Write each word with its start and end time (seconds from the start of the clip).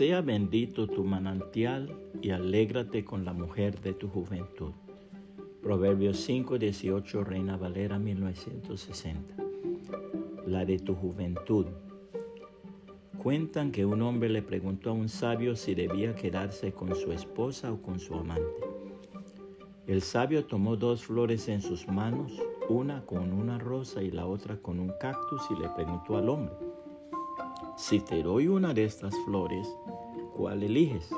sea 0.00 0.22
bendito 0.22 0.86
tu 0.86 1.04
manantial 1.04 1.94
y 2.22 2.30
alégrate 2.30 3.04
con 3.04 3.26
la 3.26 3.34
mujer 3.34 3.82
de 3.82 3.92
tu 3.92 4.08
juventud. 4.08 4.72
Proverbios 5.62 6.16
5, 6.20 6.56
18, 6.58 7.22
Reina 7.22 7.58
Valera 7.58 7.98
1960. 7.98 9.34
La 10.46 10.64
de 10.64 10.78
tu 10.78 10.94
juventud. 10.94 11.66
Cuentan 13.22 13.70
que 13.70 13.84
un 13.84 14.00
hombre 14.00 14.30
le 14.30 14.40
preguntó 14.40 14.88
a 14.88 14.94
un 14.94 15.10
sabio 15.10 15.54
si 15.54 15.74
debía 15.74 16.14
quedarse 16.14 16.72
con 16.72 16.94
su 16.96 17.12
esposa 17.12 17.70
o 17.70 17.82
con 17.82 18.00
su 18.00 18.14
amante. 18.14 18.64
El 19.86 20.00
sabio 20.00 20.46
tomó 20.46 20.76
dos 20.76 21.04
flores 21.04 21.46
en 21.50 21.60
sus 21.60 21.86
manos, 21.86 22.40
una 22.70 23.04
con 23.04 23.34
una 23.34 23.58
rosa 23.58 24.02
y 24.02 24.10
la 24.10 24.24
otra 24.24 24.56
con 24.56 24.80
un 24.80 24.94
cactus 24.98 25.42
y 25.50 25.60
le 25.60 25.68
preguntó 25.68 26.16
al 26.16 26.30
hombre, 26.30 26.54
si 27.80 27.98
te 28.00 28.22
doy 28.22 28.46
una 28.46 28.74
de 28.74 28.84
estas 28.84 29.14
flores, 29.24 29.66
¿cuál 30.40 30.62
eliges? 30.62 31.10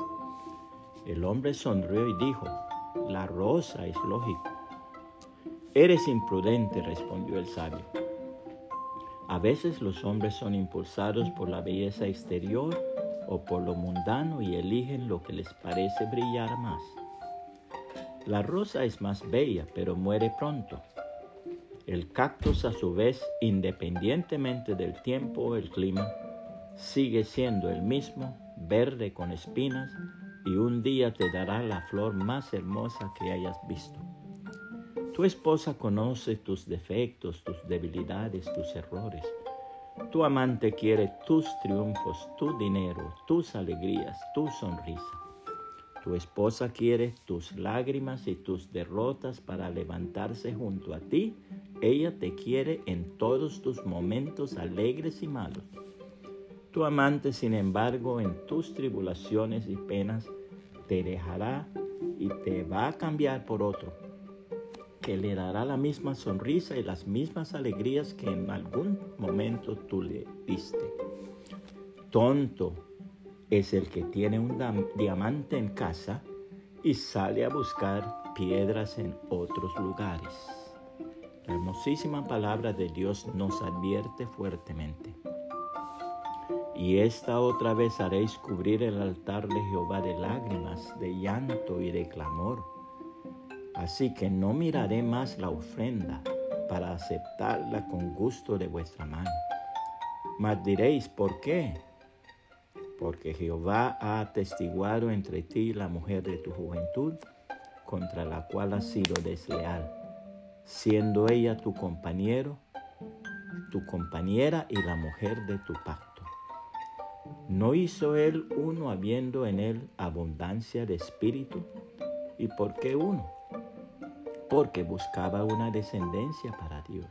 El 1.05 1.23
hombre 1.23 1.53
sonrió 1.53 2.09
y 2.09 2.25
dijo, 2.25 2.45
la 3.07 3.25
rosa 3.25 3.87
es 3.87 3.95
lógico. 4.05 4.43
Eres 5.73 6.05
imprudente, 6.09 6.81
respondió 6.81 7.39
el 7.39 7.47
sabio. 7.47 7.85
A 9.29 9.39
veces 9.39 9.81
los 9.81 10.03
hombres 10.03 10.35
son 10.35 10.53
impulsados 10.53 11.29
por 11.37 11.47
la 11.47 11.61
belleza 11.61 12.05
exterior 12.05 12.77
o 13.29 13.39
por 13.45 13.61
lo 13.61 13.75
mundano 13.75 14.41
y 14.41 14.55
eligen 14.55 15.07
lo 15.07 15.23
que 15.23 15.31
les 15.31 15.53
parece 15.53 16.05
brillar 16.07 16.57
más. 16.59 16.81
La 18.25 18.41
rosa 18.41 18.83
es 18.83 18.99
más 18.99 19.25
bella, 19.31 19.65
pero 19.73 19.95
muere 19.95 20.33
pronto. 20.37 20.81
El 21.87 22.11
cactus, 22.11 22.65
a 22.65 22.73
su 22.73 22.93
vez, 22.93 23.23
independientemente 23.39 24.75
del 24.75 25.01
tiempo 25.01 25.43
o 25.43 25.55
el 25.55 25.69
clima, 25.69 26.09
sigue 26.75 27.23
siendo 27.23 27.69
el 27.69 27.81
mismo, 27.81 28.42
verde 28.57 29.13
con 29.13 29.31
espinas, 29.31 29.91
y 30.45 30.55
un 30.55 30.83
día 30.83 31.13
te 31.13 31.31
dará 31.31 31.61
la 31.63 31.81
flor 31.83 32.13
más 32.13 32.53
hermosa 32.53 33.11
que 33.17 33.31
hayas 33.31 33.57
visto. 33.67 33.99
Tu 35.13 35.23
esposa 35.23 35.77
conoce 35.77 36.35
tus 36.35 36.67
defectos, 36.67 37.43
tus 37.43 37.55
debilidades, 37.67 38.51
tus 38.53 38.75
errores. 38.75 39.23
Tu 40.11 40.23
amante 40.23 40.73
quiere 40.73 41.11
tus 41.27 41.45
triunfos, 41.61 42.27
tu 42.37 42.57
dinero, 42.57 43.13
tus 43.27 43.55
alegrías, 43.55 44.17
tu 44.33 44.47
sonrisa. 44.59 45.03
Tu 46.03 46.15
esposa 46.15 46.69
quiere 46.73 47.13
tus 47.25 47.55
lágrimas 47.55 48.27
y 48.27 48.35
tus 48.35 48.71
derrotas 48.73 49.39
para 49.39 49.69
levantarse 49.69 50.53
junto 50.53 50.93
a 50.93 50.99
ti. 50.99 51.35
Ella 51.81 52.17
te 52.17 52.33
quiere 52.33 52.81
en 52.87 53.17
todos 53.17 53.61
tus 53.61 53.85
momentos 53.85 54.57
alegres 54.57 55.21
y 55.21 55.27
malos. 55.27 55.63
Tu 56.73 56.83
amante, 56.83 57.33
sin 57.33 57.53
embargo, 57.53 58.19
en 58.19 58.47
tus 58.47 58.73
tribulaciones 58.73 59.69
y 59.69 59.75
penas, 59.75 60.27
te 60.87 61.03
dejará 61.03 61.67
y 62.17 62.29
te 62.43 62.63
va 62.63 62.87
a 62.87 62.93
cambiar 62.93 63.45
por 63.45 63.61
otro, 63.61 63.93
que 64.99 65.15
le 65.15 65.35
dará 65.35 65.65
la 65.65 65.77
misma 65.77 66.15
sonrisa 66.15 66.75
y 66.75 66.81
las 66.81 67.05
mismas 67.05 67.53
alegrías 67.53 68.15
que 68.15 68.25
en 68.25 68.49
algún 68.49 68.97
momento 69.19 69.75
tú 69.75 70.01
le 70.01 70.25
diste. 70.47 70.91
Tonto 72.09 72.73
es 73.51 73.71
el 73.75 73.87
que 73.89 74.05
tiene 74.05 74.39
un 74.39 74.57
diamante 74.97 75.59
en 75.59 75.75
casa 75.75 76.23
y 76.81 76.95
sale 76.95 77.45
a 77.45 77.49
buscar 77.49 78.33
piedras 78.33 78.97
en 78.97 79.15
otros 79.29 79.75
lugares. 79.79 80.47
La 81.45 81.53
hermosísima 81.53 82.27
palabra 82.27 82.73
de 82.73 82.87
Dios 82.87 83.27
nos 83.35 83.61
advierte 83.61 84.25
fuertemente. 84.25 85.13
Y 86.83 86.99
esta 86.99 87.39
otra 87.39 87.73
vez 87.73 88.01
haréis 88.01 88.37
cubrir 88.39 88.83
el 88.83 89.01
altar 89.01 89.47
de 89.47 89.63
Jehová 89.69 90.01
de 90.01 90.19
lágrimas, 90.19 90.93
de 90.99 91.17
llanto 91.17 91.79
y 91.79 91.91
de 91.91 92.09
clamor. 92.09 92.61
Así 93.73 94.13
que 94.13 94.29
no 94.29 94.53
miraré 94.53 95.01
más 95.01 95.37
la 95.37 95.49
ofrenda 95.49 96.21
para 96.67 96.91
aceptarla 96.91 97.87
con 97.87 98.13
gusto 98.13 98.57
de 98.57 98.67
vuestra 98.67 99.05
mano. 99.05 99.31
Mas 100.39 100.61
diréis, 100.65 101.07
¿por 101.07 101.39
qué? 101.39 101.73
Porque 102.99 103.33
Jehová 103.33 103.97
ha 104.01 104.19
atestiguado 104.19 105.09
entre 105.09 105.41
ti 105.41 105.71
la 105.71 105.87
mujer 105.87 106.23
de 106.23 106.35
tu 106.39 106.51
juventud, 106.51 107.13
contra 107.85 108.25
la 108.25 108.45
cual 108.47 108.73
has 108.73 108.87
sido 108.87 109.13
desleal, 109.23 109.89
siendo 110.65 111.29
ella 111.29 111.55
tu 111.55 111.73
compañero, 111.73 112.57
tu 113.71 113.85
compañera 113.85 114.65
y 114.67 114.81
la 114.81 114.97
mujer 114.97 115.45
de 115.45 115.59
tu 115.59 115.71
pacto. 115.85 116.12
¿No 117.49 117.75
hizo 117.75 118.15
él 118.15 118.45
uno 118.55 118.89
habiendo 118.89 119.45
en 119.45 119.59
él 119.59 119.89
abundancia 119.97 120.85
de 120.85 120.95
espíritu? 120.95 121.61
¿Y 122.37 122.47
por 122.47 122.73
qué 122.75 122.95
uno? 122.95 123.29
Porque 124.49 124.83
buscaba 124.83 125.43
una 125.43 125.69
descendencia 125.69 126.51
para 126.57 126.81
Dios. 126.83 127.05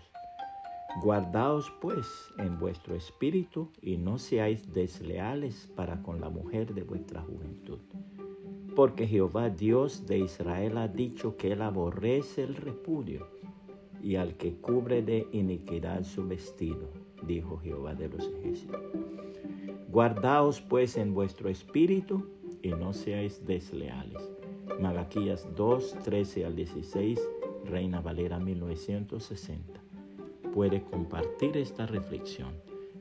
Guardaos 1.02 1.70
pues 1.80 2.06
en 2.38 2.58
vuestro 2.58 2.94
espíritu 2.94 3.70
y 3.82 3.98
no 3.98 4.18
seáis 4.18 4.72
desleales 4.72 5.70
para 5.76 6.02
con 6.02 6.20
la 6.20 6.30
mujer 6.30 6.72
de 6.74 6.82
vuestra 6.82 7.20
juventud. 7.22 7.80
Porque 8.74 9.06
Jehová 9.06 9.50
Dios 9.50 10.06
de 10.06 10.18
Israel 10.18 10.78
ha 10.78 10.88
dicho 10.88 11.36
que 11.36 11.52
él 11.52 11.60
aborrece 11.60 12.42
el 12.42 12.56
repudio 12.56 13.26
y 14.02 14.16
al 14.16 14.36
que 14.36 14.54
cubre 14.56 15.02
de 15.02 15.26
iniquidad 15.32 16.04
su 16.04 16.26
vestido, 16.26 16.88
dijo 17.26 17.58
Jehová 17.58 17.94
de 17.94 18.08
los 18.08 18.26
ejércitos. 18.38 18.80
Guardaos 19.92 20.62
pues 20.62 20.96
en 20.96 21.12
vuestro 21.12 21.50
espíritu 21.50 22.26
y 22.62 22.70
no 22.70 22.94
seáis 22.94 23.44
desleales. 23.46 24.32
Malaquías 24.80 25.46
2, 25.54 25.96
13 26.02 26.46
al 26.46 26.56
16, 26.56 27.20
Reina 27.66 28.00
Valera 28.00 28.38
1960. 28.38 29.82
Puede 30.54 30.82
compartir 30.82 31.58
esta 31.58 31.84
reflexión 31.84 32.54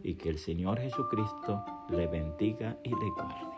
y 0.04 0.16
que 0.16 0.28
el 0.28 0.38
Señor 0.38 0.80
Jesucristo 0.80 1.64
le 1.92 2.08
bendiga 2.08 2.78
y 2.84 2.90
le 2.90 3.10
guarde. 3.16 3.52